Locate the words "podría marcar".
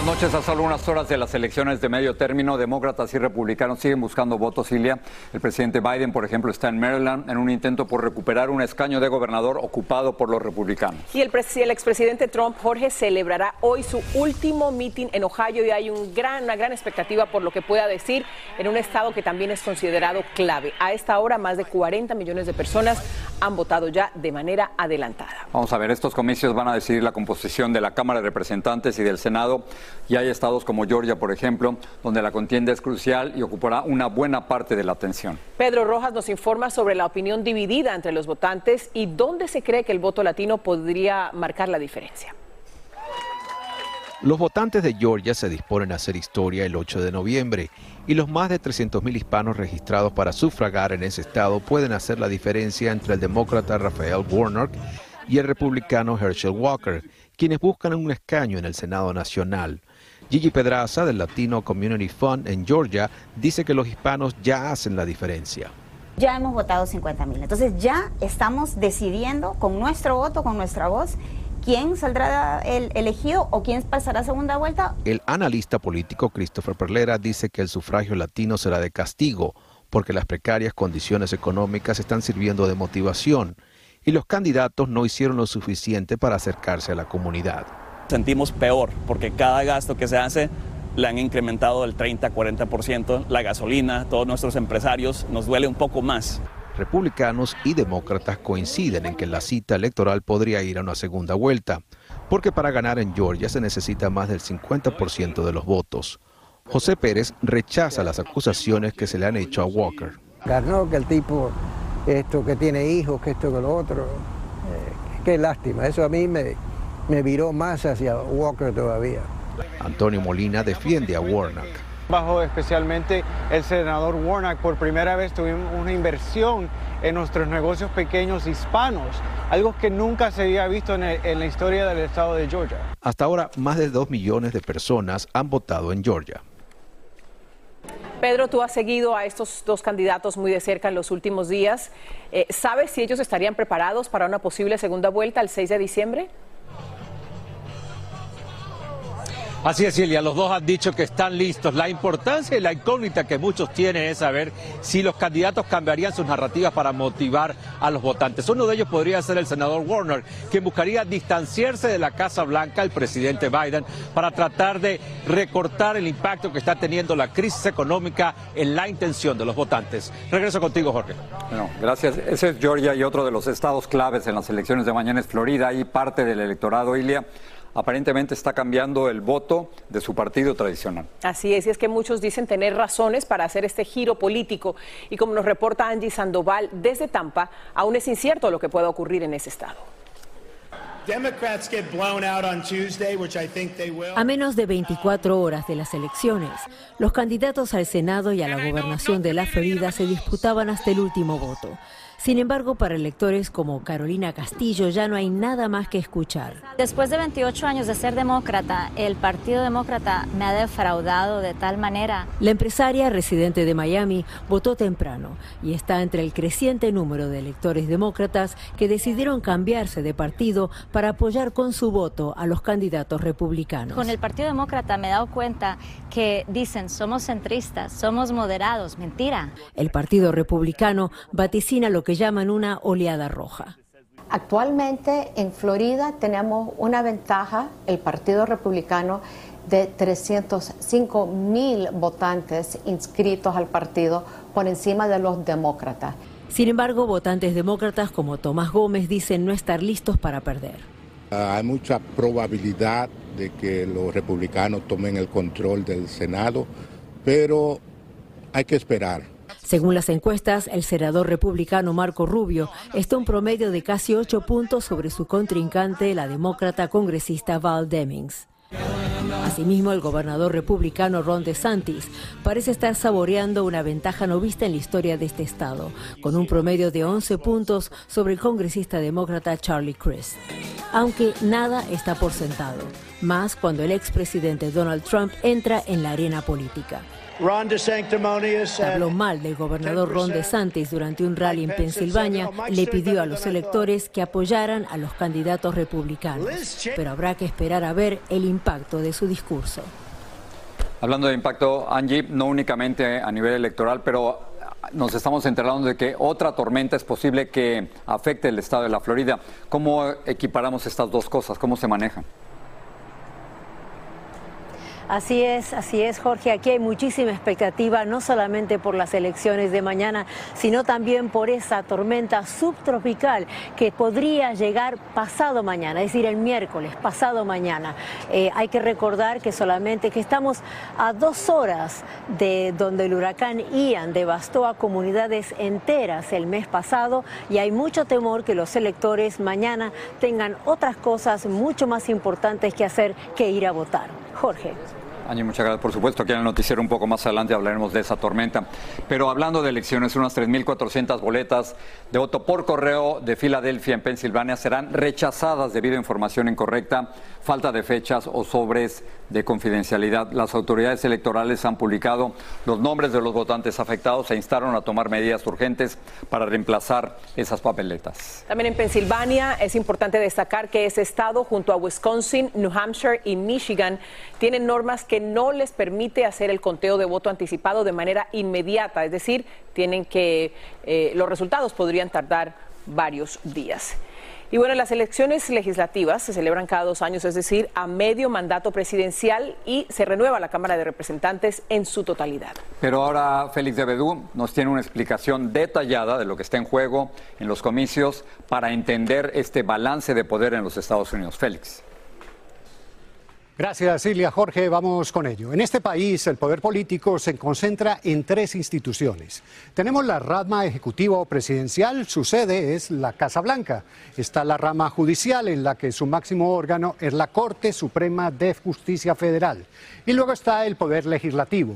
40.58-41.68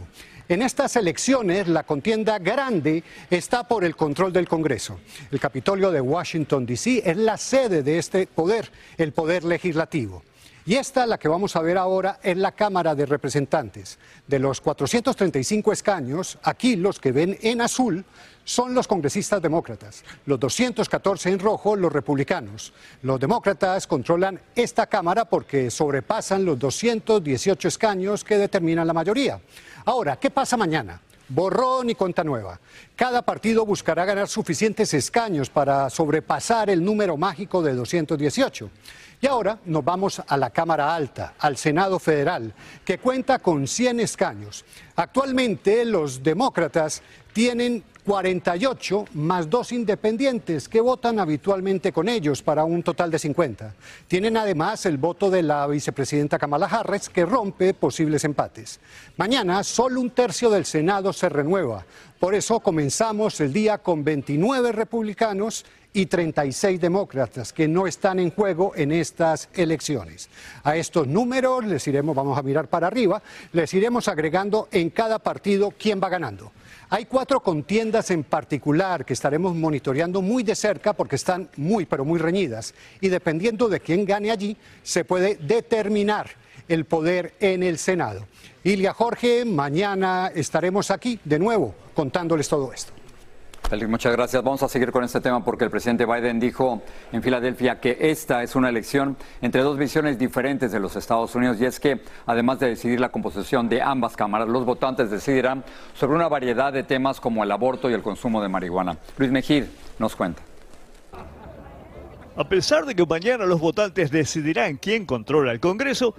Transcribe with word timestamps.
En 0.48 0.62
estas 0.62 0.96
elecciones, 0.96 1.68
la 1.68 1.82
contienda 1.82 2.38
grande 2.38 3.04
está 3.28 3.68
por 3.68 3.84
el 3.84 3.94
control 3.94 4.32
del 4.32 4.48
Congreso. 4.48 5.00
El 5.30 5.38
Capitolio 5.38 5.90
de 5.90 6.00
Washington, 6.00 6.64
D.C. 6.64 7.02
es 7.04 7.16
la 7.18 7.36
sede 7.36 7.82
de 7.82 7.98
este 7.98 8.26
poder, 8.26 8.70
el 8.96 9.12
poder 9.12 9.44
legislativo. 9.44 10.22
Y 10.66 10.76
esta, 10.76 11.04
la 11.04 11.18
que 11.18 11.28
vamos 11.28 11.56
a 11.56 11.60
ver 11.60 11.76
ahora, 11.76 12.18
es 12.22 12.38
la 12.38 12.52
Cámara 12.52 12.94
de 12.94 13.04
Representantes. 13.04 13.98
De 14.26 14.38
los 14.38 14.62
435 14.62 15.72
escaños, 15.72 16.38
aquí 16.42 16.76
los 16.76 16.98
que 16.98 17.12
ven 17.12 17.36
en 17.42 17.60
azul 17.60 18.02
son 18.44 18.74
los 18.74 18.88
congresistas 18.88 19.42
demócratas, 19.42 20.04
los 20.24 20.40
214 20.40 21.30
en 21.30 21.38
rojo 21.38 21.76
los 21.76 21.92
republicanos. 21.92 22.72
Los 23.02 23.20
demócratas 23.20 23.86
controlan 23.86 24.40
esta 24.54 24.86
Cámara 24.86 25.26
porque 25.26 25.70
sobrepasan 25.70 26.46
los 26.46 26.58
218 26.58 27.68
escaños 27.68 28.24
que 28.24 28.38
determinan 28.38 28.86
la 28.86 28.94
mayoría. 28.94 29.40
Ahora, 29.84 30.16
¿qué 30.16 30.30
pasa 30.30 30.56
mañana? 30.56 31.00
Borrón 31.28 31.88
y 31.90 31.94
cuenta 31.94 32.22
nueva. 32.22 32.60
Cada 32.96 33.22
partido 33.22 33.64
buscará 33.64 34.04
ganar 34.04 34.28
suficientes 34.28 34.92
escaños 34.92 35.48
para 35.48 35.88
sobrepasar 35.88 36.68
el 36.68 36.84
número 36.84 37.16
mágico 37.16 37.62
de 37.62 37.74
218. 37.74 38.70
Y 39.24 39.26
ahora 39.26 39.58
nos 39.64 39.82
vamos 39.82 40.20
a 40.26 40.36
la 40.36 40.50
Cámara 40.50 40.94
Alta, 40.94 41.32
al 41.38 41.56
Senado 41.56 41.98
Federal, 41.98 42.52
que 42.84 42.98
cuenta 42.98 43.38
con 43.38 43.66
100 43.66 44.00
escaños. 44.00 44.66
Actualmente 44.96 45.86
los 45.86 46.22
demócratas 46.22 47.00
tienen 47.32 47.82
48 48.04 49.06
más 49.14 49.48
dos 49.48 49.72
independientes 49.72 50.68
que 50.68 50.82
votan 50.82 51.18
habitualmente 51.18 51.90
con 51.90 52.10
ellos 52.10 52.42
para 52.42 52.64
un 52.64 52.82
total 52.82 53.10
de 53.10 53.18
50. 53.18 53.74
Tienen 54.06 54.36
además 54.36 54.84
el 54.84 54.98
voto 54.98 55.30
de 55.30 55.42
la 55.42 55.66
vicepresidenta 55.68 56.38
Kamala 56.38 56.66
Harris 56.66 57.08
que 57.08 57.24
rompe 57.24 57.72
posibles 57.72 58.24
empates. 58.24 58.78
Mañana 59.16 59.64
solo 59.64 60.02
un 60.02 60.10
tercio 60.10 60.50
del 60.50 60.66
Senado 60.66 61.14
se 61.14 61.30
renueva. 61.30 61.86
Por 62.20 62.34
eso 62.34 62.60
comenzamos 62.60 63.40
el 63.40 63.54
día 63.54 63.78
con 63.78 64.04
29 64.04 64.72
republicanos 64.72 65.64
y 65.94 66.06
36 66.06 66.80
demócratas 66.80 67.52
que 67.52 67.68
no 67.68 67.86
están 67.86 68.18
en 68.18 68.32
juego 68.32 68.72
en 68.74 68.90
estas 68.92 69.48
elecciones. 69.54 70.28
A 70.64 70.76
estos 70.76 71.06
números 71.06 71.64
les 71.64 71.86
iremos, 71.86 72.16
vamos 72.16 72.36
a 72.36 72.42
mirar 72.42 72.68
para 72.68 72.88
arriba, 72.88 73.22
les 73.52 73.72
iremos 73.72 74.08
agregando 74.08 74.68
en 74.72 74.90
cada 74.90 75.20
partido 75.20 75.72
quién 75.78 76.00
va 76.02 76.08
ganando. 76.08 76.52
Hay 76.90 77.06
cuatro 77.06 77.40
contiendas 77.40 78.10
en 78.10 78.24
particular 78.24 79.04
que 79.04 79.12
estaremos 79.12 79.54
monitoreando 79.54 80.20
muy 80.20 80.42
de 80.42 80.56
cerca 80.56 80.92
porque 80.92 81.16
están 81.16 81.48
muy, 81.56 81.86
pero 81.86 82.04
muy 82.04 82.18
reñidas. 82.18 82.74
Y 83.00 83.08
dependiendo 83.08 83.68
de 83.68 83.80
quién 83.80 84.04
gane 84.04 84.32
allí, 84.32 84.56
se 84.82 85.04
puede 85.04 85.36
determinar 85.36 86.28
el 86.68 86.86
poder 86.86 87.34
en 87.38 87.62
el 87.62 87.78
Senado. 87.78 88.26
Ilia 88.64 88.92
Jorge, 88.92 89.44
mañana 89.44 90.32
estaremos 90.34 90.90
aquí 90.90 91.20
de 91.24 91.38
nuevo 91.38 91.74
contándoles 91.94 92.48
todo 92.48 92.72
esto. 92.72 93.03
Muchas 93.88 94.12
gracias. 94.12 94.42
Vamos 94.42 94.62
a 94.62 94.68
seguir 94.68 94.92
con 94.92 95.02
este 95.02 95.20
tema 95.20 95.42
porque 95.42 95.64
el 95.64 95.70
presidente 95.70 96.06
Biden 96.06 96.38
dijo 96.38 96.82
en 97.10 97.22
Filadelfia 97.22 97.80
que 97.80 97.96
esta 97.98 98.42
es 98.42 98.54
una 98.54 98.68
elección 98.68 99.16
entre 99.40 99.62
dos 99.62 99.78
visiones 99.78 100.18
diferentes 100.18 100.70
de 100.70 100.78
los 100.78 100.94
Estados 100.96 101.34
Unidos 101.34 101.56
y 101.60 101.64
es 101.64 101.80
que 101.80 102.00
además 102.26 102.60
de 102.60 102.68
decidir 102.68 103.00
la 103.00 103.08
composición 103.08 103.68
de 103.68 103.82
ambas 103.82 104.16
cámaras, 104.16 104.48
los 104.48 104.64
votantes 104.64 105.10
decidirán 105.10 105.64
sobre 105.94 106.14
una 106.14 106.28
variedad 106.28 106.72
de 106.72 106.84
temas 106.84 107.20
como 107.20 107.42
el 107.42 107.50
aborto 107.50 107.90
y 107.90 107.94
el 107.94 108.02
consumo 108.02 108.40
de 108.42 108.48
marihuana. 108.48 108.98
Luis 109.16 109.32
Mejid 109.32 109.64
nos 109.98 110.14
cuenta. 110.14 110.42
A 112.36 112.48
pesar 112.48 112.84
de 112.84 112.94
que 112.94 113.06
mañana 113.06 113.46
los 113.46 113.60
votantes 113.60 114.10
decidirán 114.10 114.76
quién 114.76 115.06
controla 115.06 115.52
el 115.52 115.60
Congreso, 115.60 116.14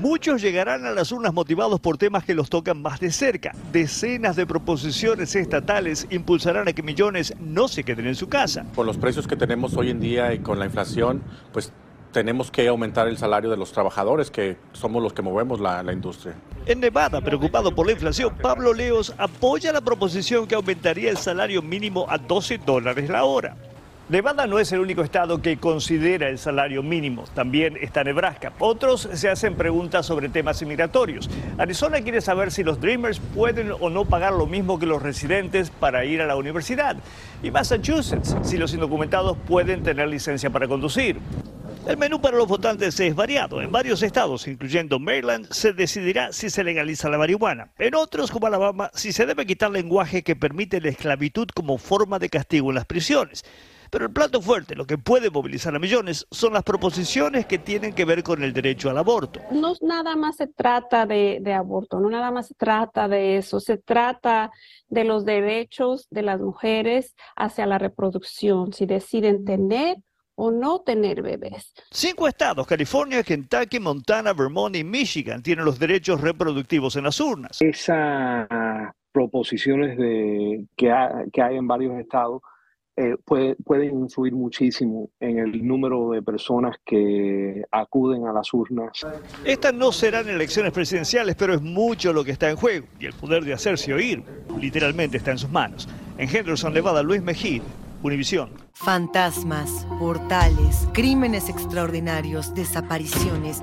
Muchos 0.00 0.40
llegarán 0.40 0.86
a 0.86 0.92
las 0.92 1.12
urnas 1.12 1.34
motivados 1.34 1.78
por 1.78 1.98
temas 1.98 2.24
que 2.24 2.34
los 2.34 2.48
tocan 2.48 2.80
más 2.80 3.00
de 3.00 3.10
cerca. 3.10 3.52
Decenas 3.70 4.34
de 4.34 4.46
proposiciones 4.46 5.34
estatales 5.36 6.06
impulsarán 6.10 6.68
a 6.68 6.72
que 6.72 6.82
millones 6.82 7.34
no 7.38 7.68
se 7.68 7.84
queden 7.84 8.06
en 8.06 8.14
su 8.14 8.28
casa. 8.28 8.64
Con 8.74 8.86
los 8.86 8.96
precios 8.96 9.26
que 9.26 9.36
tenemos 9.36 9.76
hoy 9.76 9.90
en 9.90 10.00
día 10.00 10.32
y 10.32 10.38
con 10.38 10.58
la 10.58 10.64
inflación, 10.64 11.22
pues 11.52 11.70
tenemos 12.12 12.50
que 12.50 12.66
aumentar 12.66 13.08
el 13.08 13.18
salario 13.18 13.50
de 13.50 13.58
los 13.58 13.72
trabajadores, 13.72 14.30
que 14.30 14.56
somos 14.72 15.02
los 15.02 15.12
que 15.12 15.20
movemos 15.20 15.60
la, 15.60 15.82
la, 15.82 15.92
industria. 15.92 16.34
En 16.64 16.80
Nevada, 16.80 17.20
preocupado 17.20 17.74
por 17.74 17.86
la 17.86 17.92
inflación, 17.92 18.34
Pablo 18.40 18.72
Leos 18.72 19.12
apoya 19.18 19.72
la 19.72 19.82
proposición 19.82 20.46
que 20.46 20.54
aumentaría 20.54 21.10
el 21.10 21.18
salario 21.18 21.60
mínimo 21.60 22.06
a 22.08 22.16
12 22.16 22.58
dólares 22.58 23.10
la 23.10 23.24
hora. 23.24 23.56
Nevada 24.06 24.46
no 24.46 24.58
es 24.58 24.70
el 24.70 24.80
único 24.80 25.00
estado 25.00 25.40
que 25.40 25.56
considera 25.56 26.28
el 26.28 26.38
salario 26.38 26.82
mínimo, 26.82 27.24
también 27.32 27.78
está 27.80 28.04
Nebraska. 28.04 28.52
Otros 28.58 29.08
se 29.14 29.30
hacen 29.30 29.54
preguntas 29.54 30.04
sobre 30.04 30.28
temas 30.28 30.62
migratorios. 30.62 31.30
Arizona 31.56 32.02
quiere 32.02 32.20
saber 32.20 32.52
si 32.52 32.62
los 32.62 32.78
Dreamers 32.78 33.18
pueden 33.34 33.72
o 33.72 33.88
no 33.88 34.04
pagar 34.04 34.34
lo 34.34 34.46
mismo 34.46 34.78
que 34.78 34.84
los 34.84 35.00
residentes 35.00 35.70
para 35.70 36.04
ir 36.04 36.20
a 36.20 36.26
la 36.26 36.36
universidad. 36.36 36.96
Y 37.42 37.50
Massachusetts, 37.50 38.36
si 38.42 38.58
los 38.58 38.74
indocumentados 38.74 39.38
pueden 39.48 39.82
tener 39.82 40.06
licencia 40.08 40.50
para 40.50 40.68
conducir. 40.68 41.16
El 41.88 41.96
menú 41.96 42.20
para 42.20 42.36
los 42.36 42.46
votantes 42.46 43.00
es 43.00 43.14
variado. 43.14 43.62
En 43.62 43.72
varios 43.72 44.02
estados, 44.02 44.46
incluyendo 44.46 44.98
Maryland, 44.98 45.50
se 45.50 45.72
decidirá 45.72 46.30
si 46.34 46.50
se 46.50 46.62
legaliza 46.62 47.08
la 47.08 47.16
marihuana. 47.16 47.70
En 47.78 47.94
otros, 47.94 48.30
como 48.30 48.48
Alabama, 48.48 48.90
si 48.92 49.12
se 49.12 49.24
debe 49.24 49.46
quitar 49.46 49.70
lenguaje 49.70 50.22
que 50.22 50.36
permite 50.36 50.82
la 50.82 50.90
esclavitud 50.90 51.48
como 51.54 51.78
forma 51.78 52.18
de 52.18 52.28
castigo 52.28 52.70
en 52.70 52.74
las 52.74 52.84
prisiones. 52.84 53.44
Pero 53.90 54.06
el 54.06 54.12
plato 54.12 54.40
fuerte, 54.40 54.74
lo 54.74 54.86
que 54.86 54.98
puede 54.98 55.30
movilizar 55.30 55.74
a 55.74 55.78
millones, 55.78 56.26
son 56.30 56.52
las 56.52 56.62
proposiciones 56.62 57.46
que 57.46 57.58
tienen 57.58 57.94
que 57.94 58.04
ver 58.04 58.22
con 58.22 58.42
el 58.42 58.52
derecho 58.52 58.90
al 58.90 58.98
aborto. 58.98 59.40
No 59.50 59.74
nada 59.82 60.16
más 60.16 60.36
se 60.36 60.46
trata 60.46 61.06
de, 61.06 61.38
de 61.40 61.52
aborto, 61.52 62.00
no 62.00 62.10
nada 62.10 62.30
más 62.30 62.48
se 62.48 62.54
trata 62.54 63.08
de 63.08 63.36
eso, 63.36 63.60
se 63.60 63.78
trata 63.78 64.50
de 64.88 65.04
los 65.04 65.24
derechos 65.24 66.06
de 66.10 66.22
las 66.22 66.40
mujeres 66.40 67.14
hacia 67.36 67.66
la 67.66 67.78
reproducción, 67.78 68.72
si 68.72 68.86
deciden 68.86 69.44
tener 69.44 69.96
o 70.36 70.50
no 70.50 70.80
tener 70.80 71.22
bebés. 71.22 71.72
Cinco 71.90 72.26
estados, 72.26 72.66
California, 72.66 73.22
Kentucky, 73.22 73.78
Montana, 73.78 74.32
Vermont 74.32 74.74
y 74.76 74.84
Michigan, 74.84 75.42
tienen 75.42 75.64
los 75.64 75.78
derechos 75.78 76.20
reproductivos 76.20 76.96
en 76.96 77.04
las 77.04 77.20
urnas. 77.20 77.60
Esas 77.60 78.48
proposiciones 79.12 79.96
de, 79.96 80.66
que, 80.76 80.90
ha, 80.90 81.24
que 81.32 81.40
hay 81.40 81.56
en 81.56 81.68
varios 81.68 81.98
estados 81.98 82.42
eh, 82.96 83.16
puede, 83.24 83.56
pueden 83.56 83.98
influir 84.00 84.32
muchísimo 84.32 85.10
en 85.18 85.38
el 85.38 85.66
número 85.66 86.10
de 86.10 86.22
personas 86.22 86.76
que 86.84 87.64
acuden 87.70 88.26
a 88.26 88.32
las 88.32 88.54
urnas. 88.54 89.04
Estas 89.44 89.74
no 89.74 89.90
serán 89.90 90.28
elecciones 90.28 90.72
presidenciales, 90.72 91.34
pero 91.34 91.54
es 91.54 91.60
mucho 91.60 92.12
lo 92.12 92.24
que 92.24 92.30
está 92.30 92.48
en 92.50 92.56
juego 92.56 92.86
y 93.00 93.06
el 93.06 93.12
poder 93.12 93.44
de 93.44 93.52
hacerse 93.52 93.92
oír 93.92 94.22
literalmente 94.60 95.16
está 95.16 95.32
en 95.32 95.38
sus 95.38 95.50
manos. 95.50 95.88
En 96.18 96.28
Henderson, 96.28 96.72
Nevada, 96.72 97.02
Luis 97.02 97.22
Mejía, 97.22 97.62
Univisión. 98.02 98.50
Fantasmas, 98.74 99.86
portales, 99.98 100.86
crímenes 100.92 101.48
extraordinarios, 101.48 102.54
desapariciones 102.54 103.62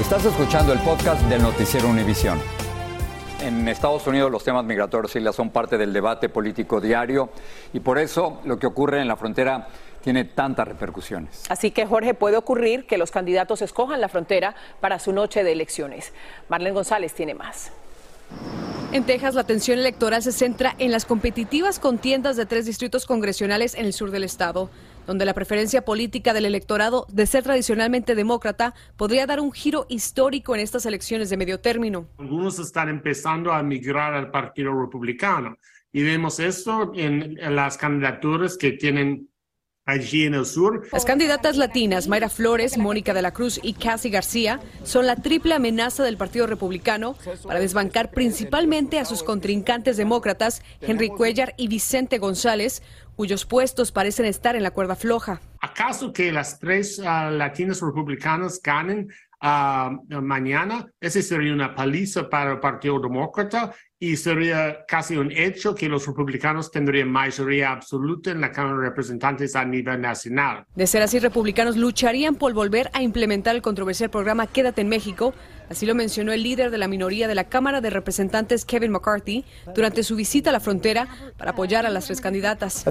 Estás 0.00 0.24
escuchando 0.24 0.72
el 0.72 0.80
podcast 0.80 1.22
del 1.26 1.42
noticiero 1.42 1.88
Univisión. 1.88 2.40
En 3.40 3.68
Estados 3.68 4.06
Unidos 4.06 4.30
los 4.30 4.42
temas 4.42 4.64
migratorios 4.64 5.12
ya 5.12 5.32
son 5.32 5.50
parte 5.50 5.78
del 5.78 5.92
debate 5.92 6.28
político 6.28 6.80
diario 6.80 7.30
y 7.72 7.80
por 7.80 7.98
eso 7.98 8.40
lo 8.44 8.58
que 8.58 8.66
ocurre 8.66 9.00
en 9.00 9.08
la 9.08 9.16
frontera 9.16 9.68
tiene 10.02 10.24
tantas 10.24 10.66
repercusiones. 10.66 11.44
Así 11.48 11.70
que, 11.70 11.86
Jorge, 11.86 12.14
puede 12.14 12.36
ocurrir 12.36 12.86
que 12.86 12.98
los 12.98 13.10
candidatos 13.10 13.62
escojan 13.62 14.00
la 14.00 14.08
frontera 14.08 14.56
para 14.80 14.98
su 14.98 15.12
noche 15.12 15.44
de 15.44 15.52
elecciones. 15.52 16.12
Marlene 16.48 16.74
González 16.74 17.12
tiene 17.14 17.34
más. 17.34 17.70
En 18.92 19.04
Texas, 19.04 19.34
la 19.34 19.42
atención 19.42 19.78
electoral 19.78 20.22
se 20.22 20.32
centra 20.32 20.74
en 20.78 20.90
las 20.90 21.04
competitivas 21.04 21.78
contiendas 21.78 22.36
de 22.36 22.46
tres 22.46 22.66
distritos 22.66 23.06
congresionales 23.06 23.74
en 23.74 23.86
el 23.86 23.92
sur 23.92 24.10
del 24.10 24.24
estado 24.24 24.70
donde 25.06 25.24
la 25.24 25.34
preferencia 25.34 25.84
política 25.84 26.32
del 26.32 26.46
electorado 26.46 27.06
de 27.10 27.26
ser 27.26 27.44
tradicionalmente 27.44 28.14
demócrata 28.14 28.74
podría 28.96 29.26
dar 29.26 29.40
un 29.40 29.52
giro 29.52 29.86
histórico 29.88 30.54
en 30.54 30.60
estas 30.60 30.86
elecciones 30.86 31.30
de 31.30 31.36
medio 31.36 31.60
término. 31.60 32.06
Algunos 32.18 32.58
están 32.58 32.88
empezando 32.88 33.52
a 33.52 33.62
migrar 33.62 34.14
al 34.14 34.30
Partido 34.30 34.72
Republicano 34.78 35.56
y 35.92 36.02
vemos 36.02 36.40
esto 36.40 36.92
en, 36.94 37.38
en 37.38 37.56
las 37.56 37.76
candidaturas 37.76 38.56
que 38.56 38.72
tienen 38.72 39.28
allí 39.84 40.24
en 40.24 40.34
el 40.34 40.46
sur. 40.46 40.86
Las 40.92 41.04
candidatas 41.04 41.56
latinas 41.56 42.06
Mayra 42.06 42.28
Flores, 42.28 42.78
Mónica 42.78 43.14
de 43.14 43.22
la 43.22 43.32
Cruz 43.32 43.58
y 43.62 43.72
Cassie 43.74 44.10
García 44.10 44.60
son 44.84 45.06
la 45.06 45.16
triple 45.16 45.54
amenaza 45.54 46.04
del 46.04 46.16
Partido 46.16 46.46
Republicano 46.46 47.16
para 47.44 47.58
desbancar 47.58 48.10
principalmente 48.10 48.98
a 48.98 49.04
sus 49.04 49.22
contrincantes 49.22 49.96
demócratas 49.96 50.62
Henry 50.80 51.08
Cuellar 51.08 51.54
y 51.56 51.68
Vicente 51.68 52.18
González, 52.18 52.82
cuyos 53.16 53.44
puestos 53.44 53.92
parecen 53.92 54.26
estar 54.26 54.56
en 54.56 54.62
la 54.62 54.70
cuerda 54.70 54.96
floja. 54.96 55.40
¿Acaso 55.60 56.12
que 56.12 56.32
las 56.32 56.58
tres 56.58 56.98
uh, 56.98 57.30
latinas 57.30 57.80
republicanas 57.80 58.60
ganen 58.62 59.08
uh, 59.42 60.20
mañana? 60.20 60.86
Ese 61.00 61.22
sería 61.22 61.52
una 61.52 61.74
paliza 61.74 62.28
para 62.28 62.52
el 62.52 62.60
Partido 62.60 62.98
Demócrata 62.98 63.72
y 63.98 64.16
sería 64.16 64.84
casi 64.88 65.16
un 65.16 65.30
hecho 65.30 65.76
que 65.76 65.88
los 65.88 66.04
republicanos 66.04 66.72
tendrían 66.72 67.08
mayoría 67.08 67.70
absoluta 67.70 68.32
en 68.32 68.40
la 68.40 68.50
Cámara 68.50 68.78
de 68.78 68.88
Representantes 68.88 69.54
a 69.54 69.64
nivel 69.64 70.00
nacional. 70.00 70.64
De 70.74 70.88
ser 70.88 71.02
así, 71.02 71.20
republicanos 71.20 71.76
lucharían 71.76 72.34
por 72.34 72.52
volver 72.52 72.90
a 72.94 73.02
implementar 73.02 73.54
el 73.54 73.62
controversial 73.62 74.10
programa 74.10 74.48
Quédate 74.48 74.80
en 74.80 74.88
México, 74.88 75.34
Así 75.72 75.86
lo 75.86 75.94
mencionó 75.94 76.34
el 76.34 76.42
líder 76.42 76.70
de 76.70 76.76
la 76.76 76.86
minoría 76.86 77.26
de 77.28 77.34
la 77.34 77.44
Cámara 77.44 77.80
de 77.80 77.88
Representantes, 77.88 78.66
Kevin 78.66 78.90
McCarthy, 78.90 79.42
durante 79.74 80.02
su 80.02 80.16
visita 80.16 80.50
a 80.50 80.52
la 80.52 80.60
frontera 80.60 81.08
para 81.38 81.52
apoyar 81.52 81.86
a 81.86 81.88
las 81.88 82.04
tres 82.04 82.20
candidatas. 82.20 82.84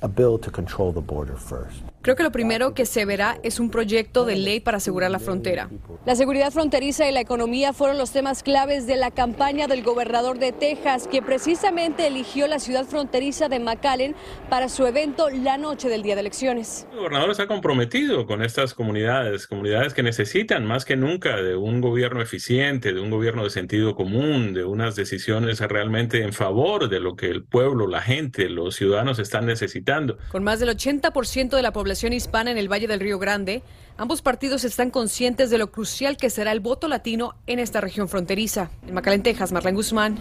Creo 2.02 2.16
que 2.16 2.24
lo 2.24 2.32
primero 2.32 2.74
que 2.74 2.88
se 2.88 3.06
verá 3.06 3.38
es 3.44 3.60
un 3.60 3.70
proyecto 3.70 4.26
de 4.26 4.36
ley 4.36 4.62
para 4.62 4.78
asegurar 4.78 5.12
la 5.12 5.20
frontera. 5.20 5.70
La 6.08 6.16
seguridad 6.16 6.52
fronteriza 6.52 7.08
y 7.08 7.12
la 7.12 7.22
economía 7.22 7.74
fueron 7.74 8.00
los 8.00 8.10
temas 8.10 8.42
claves 8.42 8.88
de 8.88 8.96
la 8.96 9.12
campaña 9.12 9.68
del 9.68 9.84
gobernador 9.84 10.40
de 10.40 10.52
Texas, 10.52 11.08
quien 11.08 11.24
precisamente 11.24 12.08
eligió 12.08 12.48
la 12.48 12.58
ciudad 12.58 12.86
fronteriza 12.86 13.48
de 13.48 13.60
McAllen 13.60 14.16
para 14.50 14.70
su 14.70 14.88
evento 14.88 15.30
la 15.30 15.60
noche 15.60 15.88
del 15.88 16.02
día 16.02 16.16
de 16.16 16.22
elecciones. 16.22 16.88
El 16.92 16.98
gobernador 16.98 17.30
está 17.30 17.46
comprometido 17.46 18.26
con 18.26 18.42
estas 18.42 18.74
comunidades, 18.74 19.46
comunidades 19.46 19.94
que 19.94 20.02
necesitan 20.02 20.66
más 20.66 20.84
que 20.84 20.96
nunca 20.96 21.36
de 21.36 21.56
un 21.56 21.82
gobierno 21.82 22.24
eficiente, 22.24 22.71
de 22.80 23.02
un 23.02 23.10
gobierno 23.10 23.44
de 23.44 23.50
sentido 23.50 23.96
común, 23.96 24.54
de 24.54 24.64
unas 24.64 24.96
decisiones 24.96 25.60
realmente 25.60 26.24
en 26.24 26.32
favor 26.32 26.88
de 26.88 27.02
lo 27.02 27.18
que 27.18 27.28
el 27.28 27.44
pueblo, 27.44 27.86
la 27.86 28.02
gente, 28.02 28.50
los 28.50 28.76
ciudadanos 28.76 29.20
están 29.20 29.46
necesitando. 29.46 30.18
Con 30.32 30.44
más 30.44 30.62
del 30.62 30.70
80% 30.70 31.50
de 31.50 31.62
la 31.62 31.74
población 31.74 32.14
hispana 32.14 32.50
en 32.50 32.58
el 32.58 32.72
Valle 32.72 32.88
del 32.88 33.02
Río 33.02 33.20
Grande, 33.20 33.62
ambos 33.98 34.22
partidos 34.22 34.64
están 34.64 34.90
conscientes 34.90 35.50
de 35.50 35.58
lo 35.58 35.70
crucial 35.70 36.16
que 36.16 36.30
será 36.30 36.54
el 36.54 36.62
voto 36.62 36.88
latino 36.88 37.36
en 37.46 37.60
esta 37.60 37.82
región 37.82 38.08
fronteriza. 38.08 38.72
En 38.88 38.94
Macalén, 38.94 39.22
Texas, 39.22 39.52
Guzmán, 39.52 40.18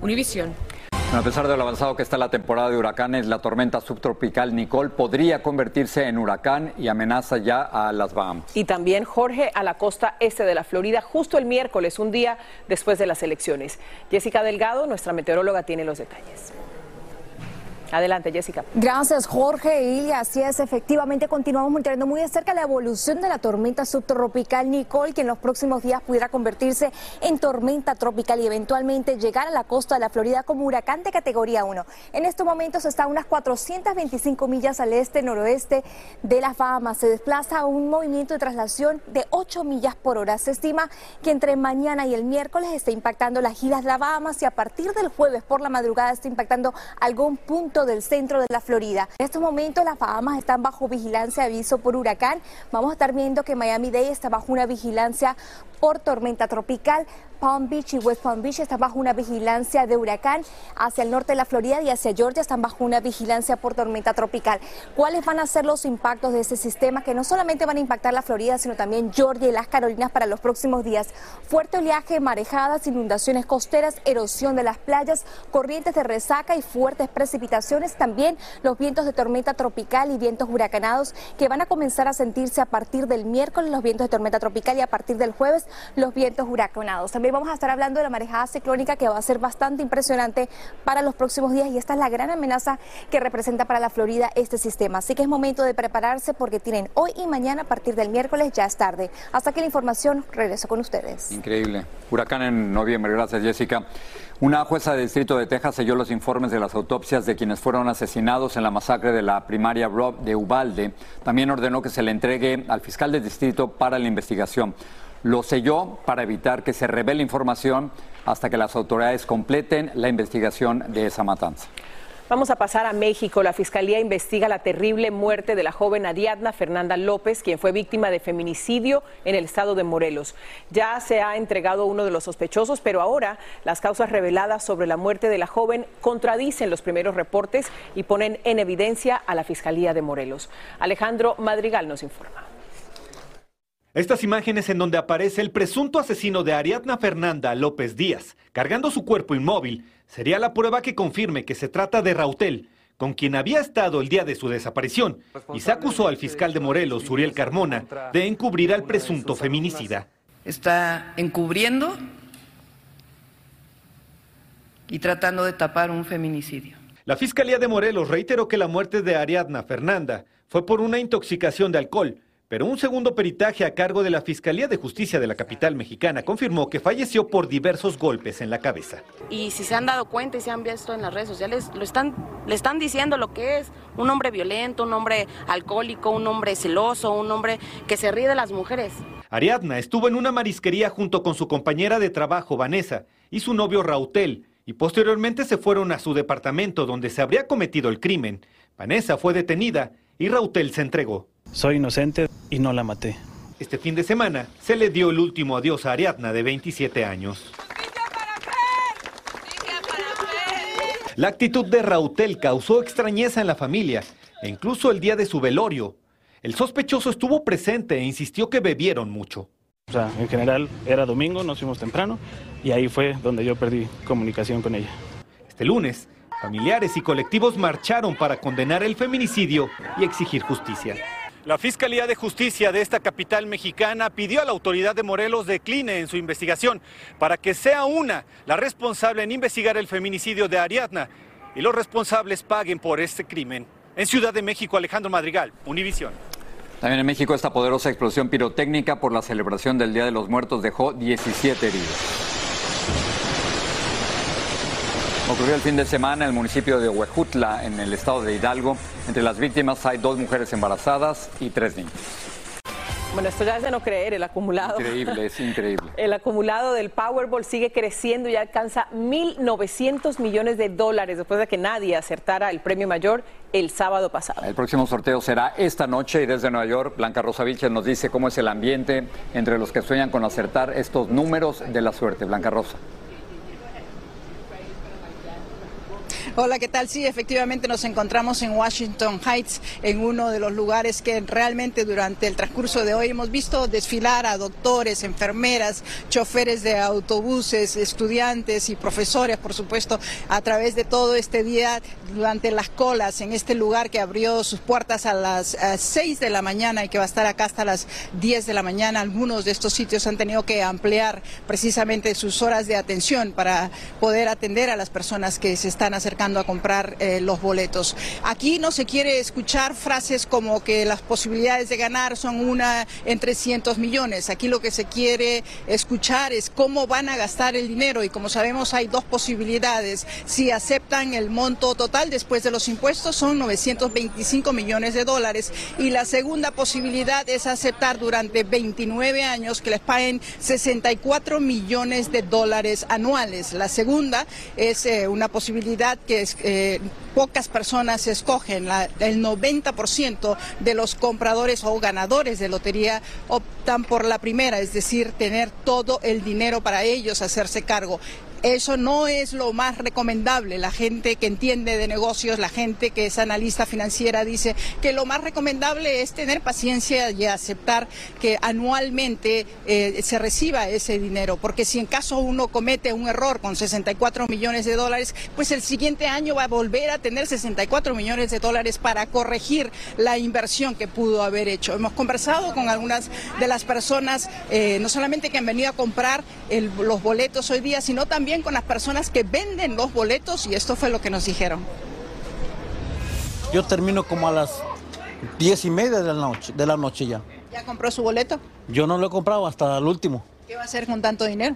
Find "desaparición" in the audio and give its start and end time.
154.48-155.20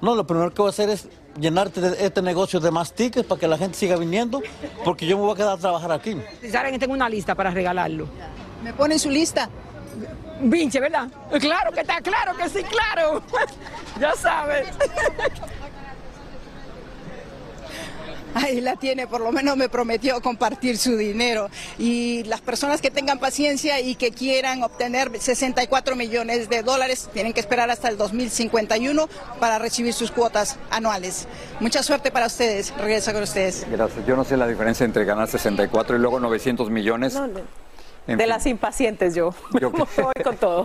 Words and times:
No, 0.00 0.14
lo 0.14 0.26
primero 0.26 0.52
que 0.52 0.60
voy 0.60 0.68
a 0.68 0.70
hacer 0.70 0.90
es 0.90 1.08
llenarte 1.40 1.80
de 1.80 2.04
este 2.04 2.20
negocio 2.20 2.60
de 2.60 2.70
más 2.70 2.92
tickets 2.92 3.26
para 3.26 3.40
que 3.40 3.48
la 3.48 3.56
gente 3.56 3.78
siga 3.78 3.96
viniendo, 3.96 4.42
porque 4.84 5.06
yo 5.06 5.16
me 5.16 5.22
voy 5.22 5.32
a 5.32 5.36
quedar 5.36 5.52
a 5.56 5.56
trabajar 5.56 5.92
aquí. 5.92 6.20
Saben 6.50 6.72
que 6.72 6.78
tengo 6.78 6.92
una 6.92 7.08
lista 7.08 7.34
para 7.34 7.50
regalarlo. 7.50 8.06
¿Me 8.62 8.72
ponen 8.74 8.98
su 8.98 9.10
lista? 9.10 9.48
Vinche, 10.40 10.80
¿verdad? 10.80 11.08
Claro 11.40 11.72
que 11.72 11.80
está, 11.80 12.00
claro 12.00 12.36
que 12.36 12.48
sí, 12.48 12.62
claro. 12.64 13.22
ya 14.00 14.14
sabes. 14.16 14.68
ahí 18.34 18.60
la 18.60 18.76
tiene, 18.76 19.06
por 19.06 19.20
lo 19.20 19.32
menos 19.32 19.56
me 19.56 19.68
prometió 19.68 20.20
compartir 20.20 20.78
su 20.78 20.96
dinero. 20.96 21.48
Y 21.78 22.24
las 22.24 22.40
personas 22.40 22.80
que 22.80 22.90
tengan 22.90 23.18
paciencia 23.18 23.80
y 23.80 23.94
que 23.94 24.10
quieran 24.10 24.62
obtener 24.62 25.10
64 25.18 25.96
millones 25.96 26.48
de 26.48 26.62
dólares 26.62 27.08
tienen 27.12 27.32
que 27.32 27.40
esperar 27.40 27.70
hasta 27.70 27.88
el 27.88 27.96
2051 27.96 29.08
para 29.40 29.58
recibir 29.58 29.92
sus 29.94 30.10
cuotas 30.10 30.56
anuales. 30.70 31.26
Mucha 31.60 31.82
suerte 31.82 32.10
para 32.10 32.26
ustedes. 32.26 32.74
Regreso 32.76 33.12
con 33.12 33.22
ustedes. 33.22 33.66
Gracias. 33.70 34.06
Yo 34.06 34.16
no 34.16 34.24
sé 34.24 34.36
la 34.36 34.46
diferencia 34.46 34.84
entre 34.84 35.04
ganar 35.04 35.28
64 35.28 35.96
y 35.96 35.98
luego 35.98 36.20
900 36.20 36.70
millones. 36.70 37.18
de 38.06 38.26
las 38.26 38.46
impacientes 38.46 39.14
yo. 39.14 39.34
Yo 39.60 39.70
voy 39.70 39.86
con 40.24 40.36
todo. 40.36 40.64